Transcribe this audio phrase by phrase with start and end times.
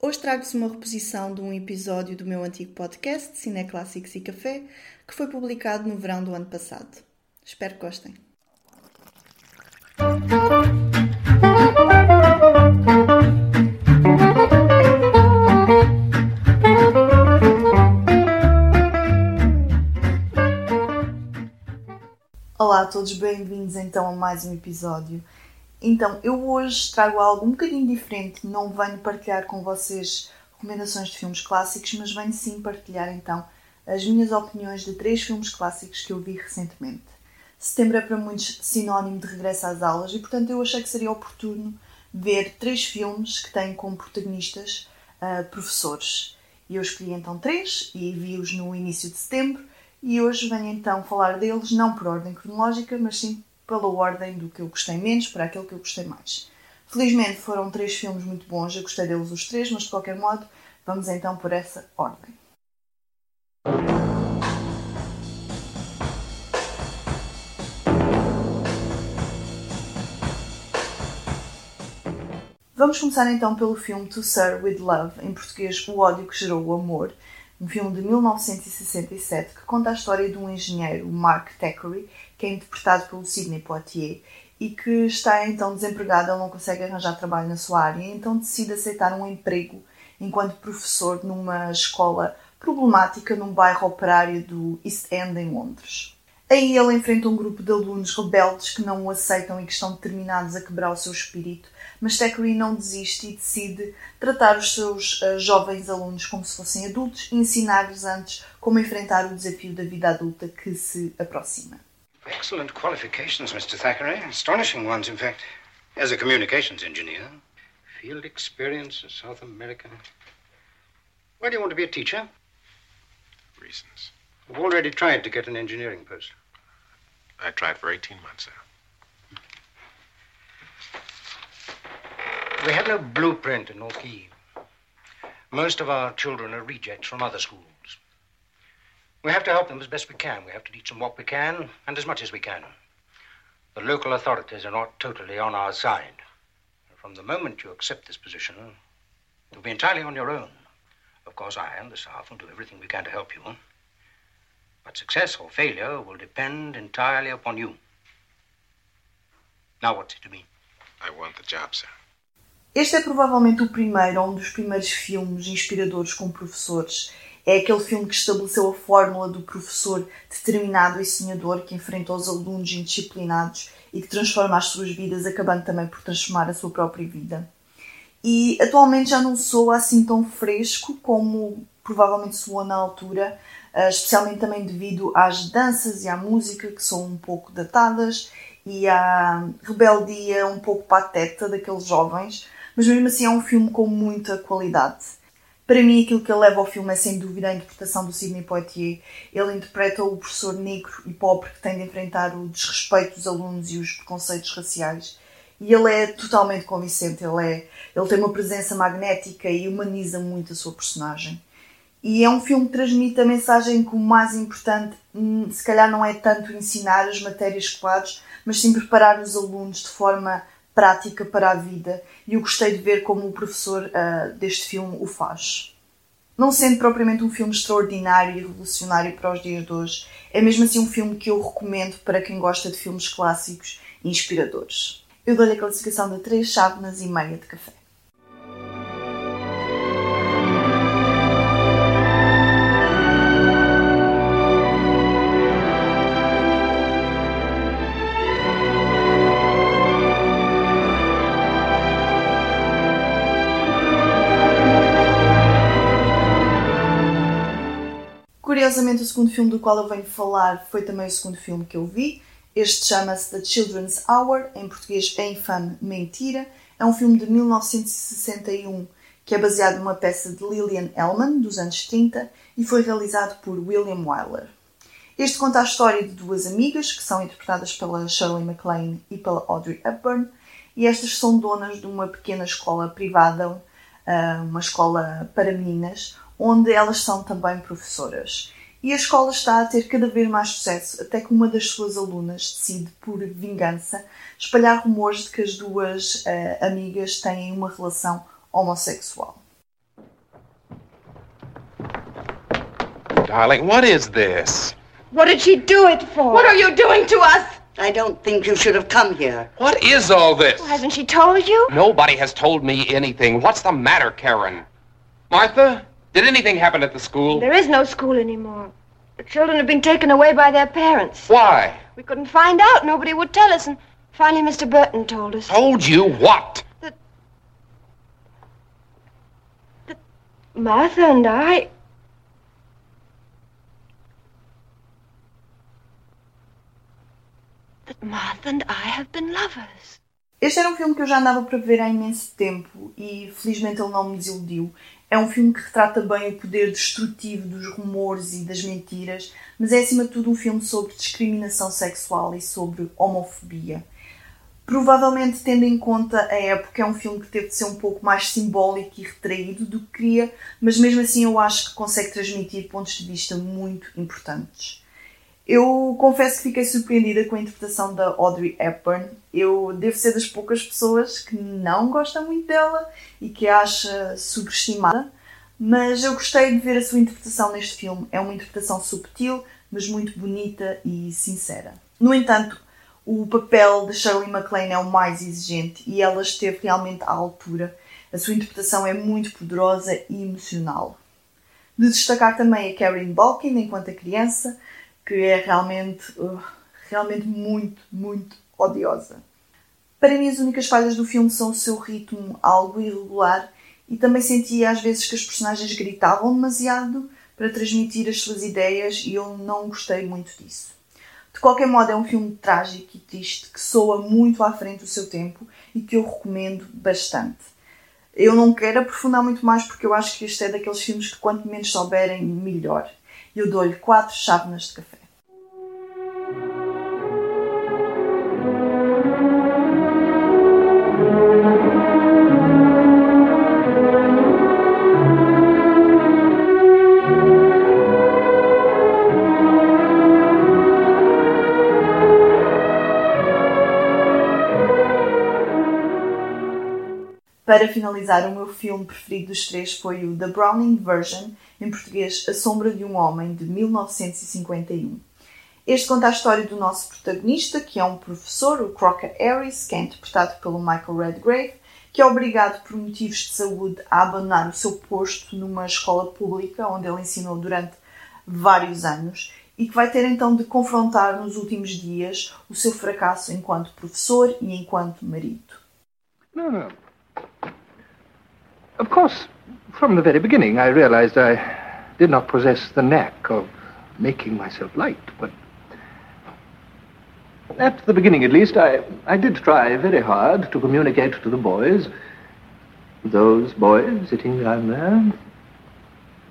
[0.00, 4.62] Hoje trago-vos uma reposição de um episódio do meu antigo podcast, Cine Clássicos e Café,
[5.04, 7.02] que foi publicado no verão do ano passado.
[7.44, 8.14] Espero que gostem.
[22.56, 25.20] Olá a todos, bem-vindos então a mais um episódio.
[25.80, 31.18] Então, eu hoje trago algo um bocadinho diferente, não venho partilhar com vocês recomendações de
[31.18, 33.46] filmes clássicos, mas venho sim partilhar então
[33.86, 37.04] as minhas opiniões de três filmes clássicos que eu vi recentemente.
[37.58, 41.10] Setembro é para muitos sinónimo de regresso às aulas e, portanto, eu achei que seria
[41.10, 41.72] oportuno
[42.12, 44.88] ver três filmes que têm como protagonistas
[45.22, 46.36] uh, professores.
[46.68, 49.64] E eu escolhi então três e vi-os no início de setembro
[50.02, 54.48] e hoje venho então falar deles, não por ordem cronológica, mas sim pela ordem do
[54.48, 56.50] que eu gostei menos para aquele que eu gostei mais.
[56.86, 60.48] Felizmente foram três filmes muito bons, eu gostei deles os três, mas de qualquer modo,
[60.86, 62.34] vamos então por essa ordem.
[72.74, 76.64] Vamos começar então pelo filme To Sir With Love, em português O Ódio que Gerou
[76.64, 77.12] o Amor,
[77.60, 82.52] um filme de 1967 que conta a história de um engenheiro, Mark Thackeray, que é
[82.54, 84.22] interpretado pelo Sidney Poitier,
[84.60, 88.72] e que está então desempregado, ele não consegue arranjar trabalho na sua área, então decide
[88.72, 89.82] aceitar um emprego
[90.20, 96.17] enquanto professor numa escola problemática num bairro operário do East End, em Londres.
[96.50, 99.92] Aí ele enfrenta um grupo de alunos rebeldes que não o aceitam e que estão
[99.92, 101.68] determinados a quebrar o seu espírito,
[102.00, 106.86] mas Thackeray não desiste e decide tratar os seus uh, jovens alunos como se fossem
[106.86, 111.78] adultos e ensinar-lhes antes como enfrentar o desafio da vida adulta que se aproxima.
[112.26, 113.76] Excellent qualifications, Mr.
[113.76, 114.18] Thackeray.
[114.24, 115.44] Astonishing ones, in fact.
[115.96, 117.28] As a communications engineer.
[118.00, 119.90] Field experience in South America.
[121.40, 122.26] Why do you want to be a teacher?
[123.60, 124.12] Reasons.
[124.50, 126.32] I've already tried to get an engineering post.
[127.38, 128.52] I tried for 18 months, sir.
[132.66, 134.28] We have no blueprint in North Key.
[135.50, 137.64] Most of our children are rejects from other schools.
[139.22, 140.44] We have to help them as best we can.
[140.46, 142.64] We have to teach them what we can and as much as we can.
[143.74, 146.22] The local authorities are not totally on our side.
[146.96, 148.54] From the moment you accept this position,
[149.52, 150.50] you'll be entirely on your own.
[151.26, 153.42] Of course, I and the staff will do everything we can to help you.
[154.88, 157.74] But success or failure will depend entirely upon you.
[159.82, 160.46] Now, what's it to me?
[161.02, 161.88] I want the job, sir.
[162.74, 167.12] Este é provavelmente o primeiro ou um dos primeiros filmes inspiradores com professores.
[167.44, 172.26] É aquele filme que estabeleceu a fórmula do professor determinado e sonhador que enfrenta os
[172.26, 177.06] alunos indisciplinados e que transforma as suas vidas, acabando também por transformar a sua própria
[177.06, 177.46] vida.
[178.24, 183.38] E atualmente já não soa assim tão fresco como provavelmente soou na altura,
[183.72, 188.30] eh, especialmente também devido às danças e à música que são um pouco datadas
[188.64, 192.46] e à rebeldia um pouco pateta daqueles jovens
[192.78, 195.04] mas mesmo assim é um filme com muita qualidade.
[195.66, 198.42] Para mim, aquilo que ele leva ao filme é sem dúvida a interpretação do Sidney
[198.42, 199.00] Poitier.
[199.34, 203.72] Ele interpreta o professor negro e pobre que tem de enfrentar o desrespeito dos alunos
[203.72, 205.18] e os preconceitos raciais.
[205.60, 207.66] E ele é totalmente convincente, ele, é,
[207.96, 211.42] ele tem uma presença magnética e humaniza muito a sua personagem.
[212.02, 215.90] E é um filme que transmite a mensagem que o mais importante, hum, se calhar,
[215.90, 220.42] não é tanto ensinar as matérias escolares, mas sim preparar os alunos de forma
[220.78, 224.96] prática para a vida e eu gostei de ver como o professor uh, deste filme
[225.00, 225.76] o faz.
[226.36, 230.62] Não sendo propriamente um filme extraordinário e revolucionário para os dias de hoje, é mesmo
[230.62, 235.04] assim um filme que eu recomendo para quem gosta de filmes clássicos e inspiradores.
[235.26, 237.72] Eu dou-lhe a classificação de 3 chávenas e meia de café.
[258.68, 261.74] Curiosamente, o segundo filme do qual eu venho falar foi também o segundo filme que
[261.74, 262.20] eu vi.
[262.54, 266.46] Este chama-se The Children's Hour, em português A Infame Mentira.
[266.78, 268.86] É um filme de 1961
[269.24, 273.58] que é baseado numa peça de Lillian Ellman, dos anos 30, e foi realizado por
[273.58, 274.48] William Wyler.
[275.16, 279.46] Este conta a história de duas amigas, que são interpretadas pela Shirley MacLaine e pela
[279.48, 280.28] Audrey Hepburn,
[280.76, 283.62] e estas são donas de uma pequena escola privada,
[284.06, 288.52] ah, uma escola para meninas, onde elas são também professoras.
[288.80, 291.96] E a escola está a ter cada vez mais sucesso, até que uma das suas
[291.96, 294.04] alunas decide, por vingança,
[294.38, 299.42] espalhar rumores de que as duas uh, amigas têm uma relação homossexual.
[303.26, 304.76] Darling, what is this?
[305.12, 306.32] What did she do it for?
[306.32, 307.44] What are you doing to us?
[307.78, 309.50] I don't think you should have come here.
[309.58, 310.60] What is all this?
[310.60, 311.68] Well, hasn't she told you?
[311.72, 313.40] Nobody has told me anything.
[313.40, 314.64] What's the matter, Karen?
[315.30, 315.84] Martha?
[316.20, 317.40] Did anything happen at the school?
[317.40, 318.70] There is no school anymore.
[319.16, 321.28] The children have been taken away by their parents.
[321.28, 321.78] Why?
[321.96, 322.84] We couldn't find out.
[322.84, 323.66] Nobody would tell us.
[323.66, 323.76] And
[324.12, 324.68] finally, Mr.
[324.68, 325.48] Burton told us.
[325.48, 326.62] Told you what?
[326.80, 326.94] That
[329.86, 329.98] That
[330.54, 331.68] Martha and I.
[337.86, 340.00] That Martha and I have been lovers.
[340.40, 343.80] Este era um filme que eu já andava para ver há imenso tempo e felizmente
[343.82, 344.72] ele não me desiludiu.
[345.10, 349.72] É um filme que retrata bem o poder destrutivo dos rumores e das mentiras, mas
[349.72, 353.82] é acima de tudo um filme sobre discriminação sexual e sobre homofobia.
[354.66, 358.04] Provavelmente, tendo em conta a época, é um filme que teve de ser um pouco
[358.04, 362.68] mais simbólico e retraído do que queria, mas mesmo assim eu acho que consegue transmitir
[362.68, 364.84] pontos de vista muito importantes.
[365.48, 369.08] Eu confesso que fiquei surpreendida com a interpretação da Audrey Hepburn.
[369.32, 372.86] Eu devo ser das poucas pessoas que não gosta muito dela
[373.18, 375.10] e que a acha subestimada,
[375.58, 378.06] mas eu gostei de ver a sua interpretação neste filme.
[378.12, 379.42] É uma interpretação subtil,
[379.72, 381.72] mas muito bonita e sincera.
[381.98, 382.60] No entanto,
[383.06, 387.74] o papel de Shirley MacLaine é o mais exigente e ela esteve realmente à altura.
[388.12, 390.98] A sua interpretação é muito poderosa e emocional.
[391.76, 394.58] De destacar também a Karen Balkin enquanto a criança,
[395.08, 396.04] que é realmente,
[396.90, 399.22] realmente muito, muito odiosa.
[399.98, 403.50] Para mim, as únicas falhas do filme são o seu ritmo algo irregular
[403.88, 409.02] e também sentia às vezes que as personagens gritavam demasiado para transmitir as suas ideias
[409.06, 410.72] e eu não gostei muito disso.
[411.32, 414.86] De qualquer modo, é um filme trágico e triste que soa muito à frente do
[414.86, 417.38] seu tempo e que eu recomendo bastante.
[418.14, 421.18] Eu não quero aprofundar muito mais porque eu acho que este é daqueles filmes que
[421.18, 422.90] quanto menos souberem, melhor.
[423.34, 424.97] Eu dou-lhe quatro chávenas de café.
[447.48, 452.26] Para finalizar, o meu filme preferido dos três foi o The Browning Version, em português
[452.28, 455.00] A Sombra de um Homem, de 1951.
[455.66, 459.74] Este conta a história do nosso protagonista, que é um professor, o Crocker Harris, que
[459.74, 461.54] é interpretado pelo Michael Redgrave,
[461.90, 466.68] que é obrigado por motivos de saúde a abandonar o seu posto numa escola pública,
[466.68, 467.72] onde ele ensinou durante
[468.26, 473.32] vários anos, e que vai ter então de confrontar nos últimos dias o seu fracasso
[473.32, 475.54] enquanto professor e enquanto marido.
[476.34, 476.87] Não, não.
[478.78, 479.26] Of course,
[479.72, 483.48] from the very beginning, I realized I did not possess the knack of
[483.98, 485.30] making myself liked, but
[487.58, 491.36] at the beginning, at least, I, I did try very hard to communicate to the
[491.36, 491.88] boys,
[493.04, 495.12] those boys sitting down there,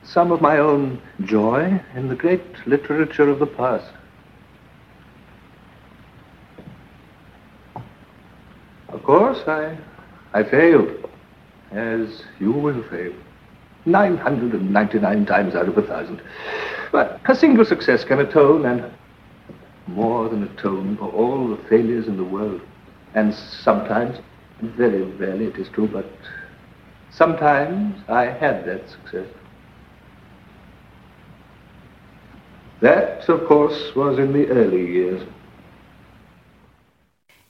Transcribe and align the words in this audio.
some 0.03 0.31
of 0.31 0.39
my 0.39 0.57
own 0.57 1.01
joy 1.25 1.81
in 1.95 2.07
the 2.07 2.15
great 2.15 2.65
literature 2.65 3.29
of 3.29 3.39
the 3.39 3.45
past. 3.45 3.91
Of 8.88 9.03
course, 9.03 9.45
I, 9.47 9.77
I 10.33 10.44
failed 10.44 11.06
as 11.71 12.23
you 12.39 12.51
will 12.51 12.83
fail. 12.89 13.13
999 13.85 15.25
times 15.25 15.56
out 15.56 15.68
of 15.68 15.77
a 15.77 15.81
thousand. 15.81 16.21
But 16.92 17.21
a 17.25 17.35
single 17.35 17.65
success 17.65 18.03
can 18.03 18.19
atone, 18.19 18.65
and 18.65 18.92
more 19.87 20.30
than 20.30 20.44
atone, 20.44 20.97
for 20.97 21.09
all 21.09 21.47
the 21.47 21.57
failures 21.69 22.07
in 22.07 22.18
the 22.18 22.23
world. 22.23 22.61
And 23.15 23.33
sometimes, 23.33 24.19
very 24.61 25.03
rarely 25.03 25.45
it 25.45 25.57
is 25.57 25.69
true, 25.69 25.87
but 25.87 26.06
sometimes 27.11 27.95
I 28.09 28.25
had 28.25 28.65
that 28.65 28.89
success. 28.89 29.27
That, 32.81 33.27
of 33.27 33.47
course, 33.47 33.95
was 33.95 34.19
in 34.19 34.33
the 34.33 34.47
early 34.49 34.85
years. 34.85 35.23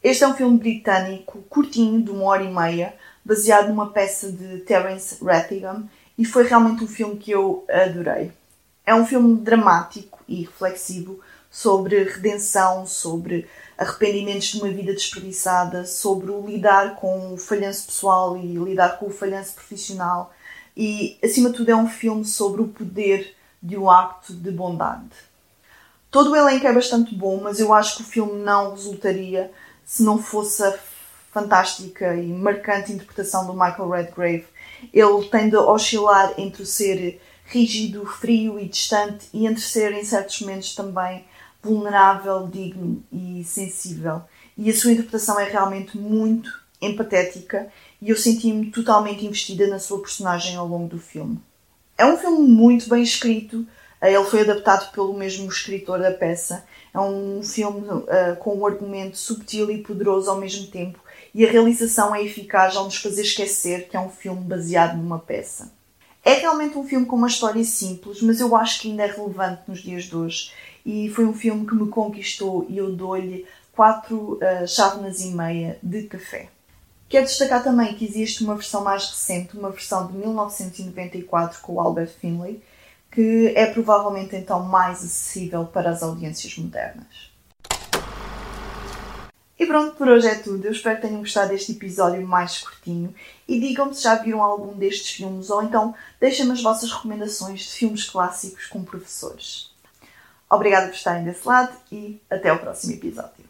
Este 0.03 0.23
é 0.23 0.27
um 0.27 0.33
filme 0.35 0.57
britânico, 0.57 1.41
curtinho, 1.49 2.01
de 2.01 2.11
uma 2.11 2.23
hora 2.25 2.43
e 2.43 2.53
meia, 2.53 2.93
baseado 3.27 3.67
numa 3.67 3.89
peça 3.89 4.31
de 4.31 4.59
Terence 4.59 5.21
Rattigan 5.21 5.83
e 6.17 6.23
foi 6.23 6.47
realmente 6.47 6.81
um 6.81 6.87
filme 6.87 7.17
que 7.17 7.29
eu 7.29 7.65
adorei. 7.69 8.31
É 8.85 8.95
um 8.95 9.05
filme 9.05 9.35
dramático 9.41 10.23
e 10.29 10.43
reflexivo 10.43 11.19
sobre 11.51 12.03
redenção, 12.03 12.85
sobre 12.85 13.45
arrependimentos 13.77 14.47
de 14.47 14.61
uma 14.61 14.69
vida 14.69 14.93
desperdiçada, 14.93 15.85
sobre 15.85 16.31
o 16.31 16.47
lidar 16.47 16.95
com 16.95 17.33
o 17.33 17.37
falhanço 17.37 17.87
pessoal 17.87 18.37
e 18.37 18.55
lidar 18.55 18.97
com 18.97 19.07
o 19.07 19.11
falhanço 19.11 19.55
profissional 19.55 20.33
e, 20.75 21.17
acima 21.21 21.49
de 21.49 21.57
tudo, 21.57 21.69
é 21.69 21.75
um 21.75 21.89
filme 21.89 22.23
sobre 22.23 22.61
o 22.61 22.67
poder 22.69 23.35
de 23.61 23.75
um 23.75 23.91
acto 23.91 24.31
de 24.31 24.51
bondade. 24.51 25.09
Todo 26.09 26.31
o 26.31 26.35
elenco 26.35 26.65
é 26.65 26.71
bastante 26.71 27.13
bom, 27.13 27.41
mas 27.41 27.59
eu 27.59 27.73
acho 27.73 27.97
que 27.97 28.03
o 28.03 28.05
filme 28.05 28.39
não 28.41 28.71
resultaria 28.71 29.51
se 29.83 30.01
não 30.01 30.17
fosse 30.17 30.63
a 30.63 30.71
fantástica 31.31 32.15
e 32.15 32.27
marcante 32.27 32.91
interpretação 32.91 33.45
do 33.45 33.53
Michael 33.53 33.89
Redgrave. 33.89 34.45
Ele 34.93 35.25
tende 35.29 35.55
a 35.55 35.61
oscilar 35.61 36.33
entre 36.37 36.65
ser 36.65 37.19
rígido, 37.45 38.05
frio 38.05 38.59
e 38.59 38.67
distante 38.67 39.27
e 39.33 39.45
entre 39.45 39.61
ser, 39.61 39.93
em 39.93 40.03
certos 40.03 40.41
momentos, 40.41 40.75
também 40.75 41.25
vulnerável, 41.61 42.47
digno 42.47 43.03
e 43.11 43.43
sensível. 43.43 44.21
E 44.57 44.69
a 44.69 44.75
sua 44.75 44.91
interpretação 44.91 45.39
é 45.39 45.45
realmente 45.45 45.97
muito 45.97 46.49
empatética 46.81 47.67
e 48.01 48.09
eu 48.09 48.15
senti-me 48.15 48.71
totalmente 48.71 49.25
investida 49.25 49.67
na 49.67 49.79
sua 49.79 49.99
personagem 49.99 50.55
ao 50.55 50.67
longo 50.67 50.87
do 50.87 50.99
filme. 50.99 51.39
É 51.97 52.05
um 52.05 52.17
filme 52.17 52.47
muito 52.47 52.89
bem 52.89 53.01
escrito, 53.01 53.65
ele 54.01 54.23
foi 54.25 54.41
adaptado 54.41 54.91
pelo 54.91 55.13
mesmo 55.13 55.49
escritor 55.49 55.99
da 55.99 56.11
peça. 56.11 56.63
É 56.93 56.99
um 56.99 57.41
filme 57.41 57.87
uh, 57.87 58.35
com 58.39 58.55
um 58.55 58.65
argumento 58.65 59.17
subtil 59.17 59.71
e 59.71 59.79
poderoso 59.79 60.29
ao 60.29 60.37
mesmo 60.37 60.67
tempo 60.67 60.99
e 61.37 61.45
a 61.45 61.51
realização 61.51 62.15
é 62.15 62.23
eficaz 62.23 62.75
ao 62.75 62.85
nos 62.85 62.97
fazer 62.97 63.21
esquecer 63.21 63.87
que 63.87 63.95
é 63.95 63.99
um 63.99 64.09
filme 64.09 64.41
baseado 64.41 64.97
numa 64.97 65.19
peça. 65.19 65.71
É 66.25 66.33
realmente 66.33 66.75
um 66.75 66.83
filme 66.83 67.05
com 67.05 67.15
uma 67.15 67.27
história 67.27 67.63
simples, 67.63 68.23
mas 68.23 68.39
eu 68.39 68.55
acho 68.55 68.81
que 68.81 68.89
ainda 68.89 69.03
é 69.03 69.05
relevante 69.05 69.61
nos 69.67 69.83
dias 69.83 70.05
de 70.05 70.15
hoje. 70.15 70.51
E 70.83 71.11
foi 71.11 71.25
um 71.25 71.33
filme 71.33 71.67
que 71.67 71.75
me 71.75 71.89
conquistou 71.89 72.65
e 72.67 72.79
eu 72.79 72.91
dou-lhe 72.91 73.45
quatro 73.71 74.39
uh, 74.41 74.67
chávenas 74.67 75.21
e 75.21 75.27
meia 75.27 75.77
de 75.83 76.07
café. 76.07 76.49
Quero 77.07 77.27
destacar 77.27 77.63
também 77.63 77.93
que 77.93 78.03
existe 78.03 78.43
uma 78.43 78.55
versão 78.55 78.83
mais 78.83 79.07
recente, 79.07 79.55
uma 79.55 79.69
versão 79.69 80.07
de 80.07 80.13
1994 80.13 81.61
com 81.61 81.73
o 81.73 81.79
Albert 81.79 82.15
Finlay, 82.19 82.63
que 83.11 83.53
é 83.55 83.67
provavelmente 83.67 84.35
então 84.35 84.63
mais 84.63 85.03
acessível 85.03 85.65
para 85.65 85.91
as 85.91 86.01
audiências 86.01 86.57
modernas. 86.57 87.26
E 89.59 89.65
pronto, 89.65 89.95
por 89.95 90.07
hoje 90.07 90.27
é 90.27 90.35
tudo. 90.35 90.65
Eu 90.65 90.71
espero 90.71 90.97
que 90.97 91.07
tenham 91.07 91.19
gostado 91.19 91.49
deste 91.49 91.71
episódio 91.71 92.25
mais 92.25 92.59
curtinho 92.59 93.13
e 93.47 93.59
digam-me 93.59 93.93
se 93.93 94.03
já 94.03 94.15
viram 94.15 94.43
algum 94.43 94.77
destes 94.77 95.09
filmes 95.09 95.49
ou 95.49 95.63
então 95.63 95.95
deixem-me 96.19 96.51
as 96.51 96.61
vossas 96.61 96.91
recomendações 96.91 97.61
de 97.61 97.71
filmes 97.71 98.07
clássicos 98.07 98.67
com 98.67 98.83
professores. 98.83 99.71
Obrigada 100.49 100.87
por 100.87 100.95
estarem 100.95 101.23
desse 101.23 101.47
lado 101.47 101.75
e 101.91 102.21
até 102.29 102.53
o 102.53 102.59
próximo 102.59 102.93
episódio. 102.93 103.46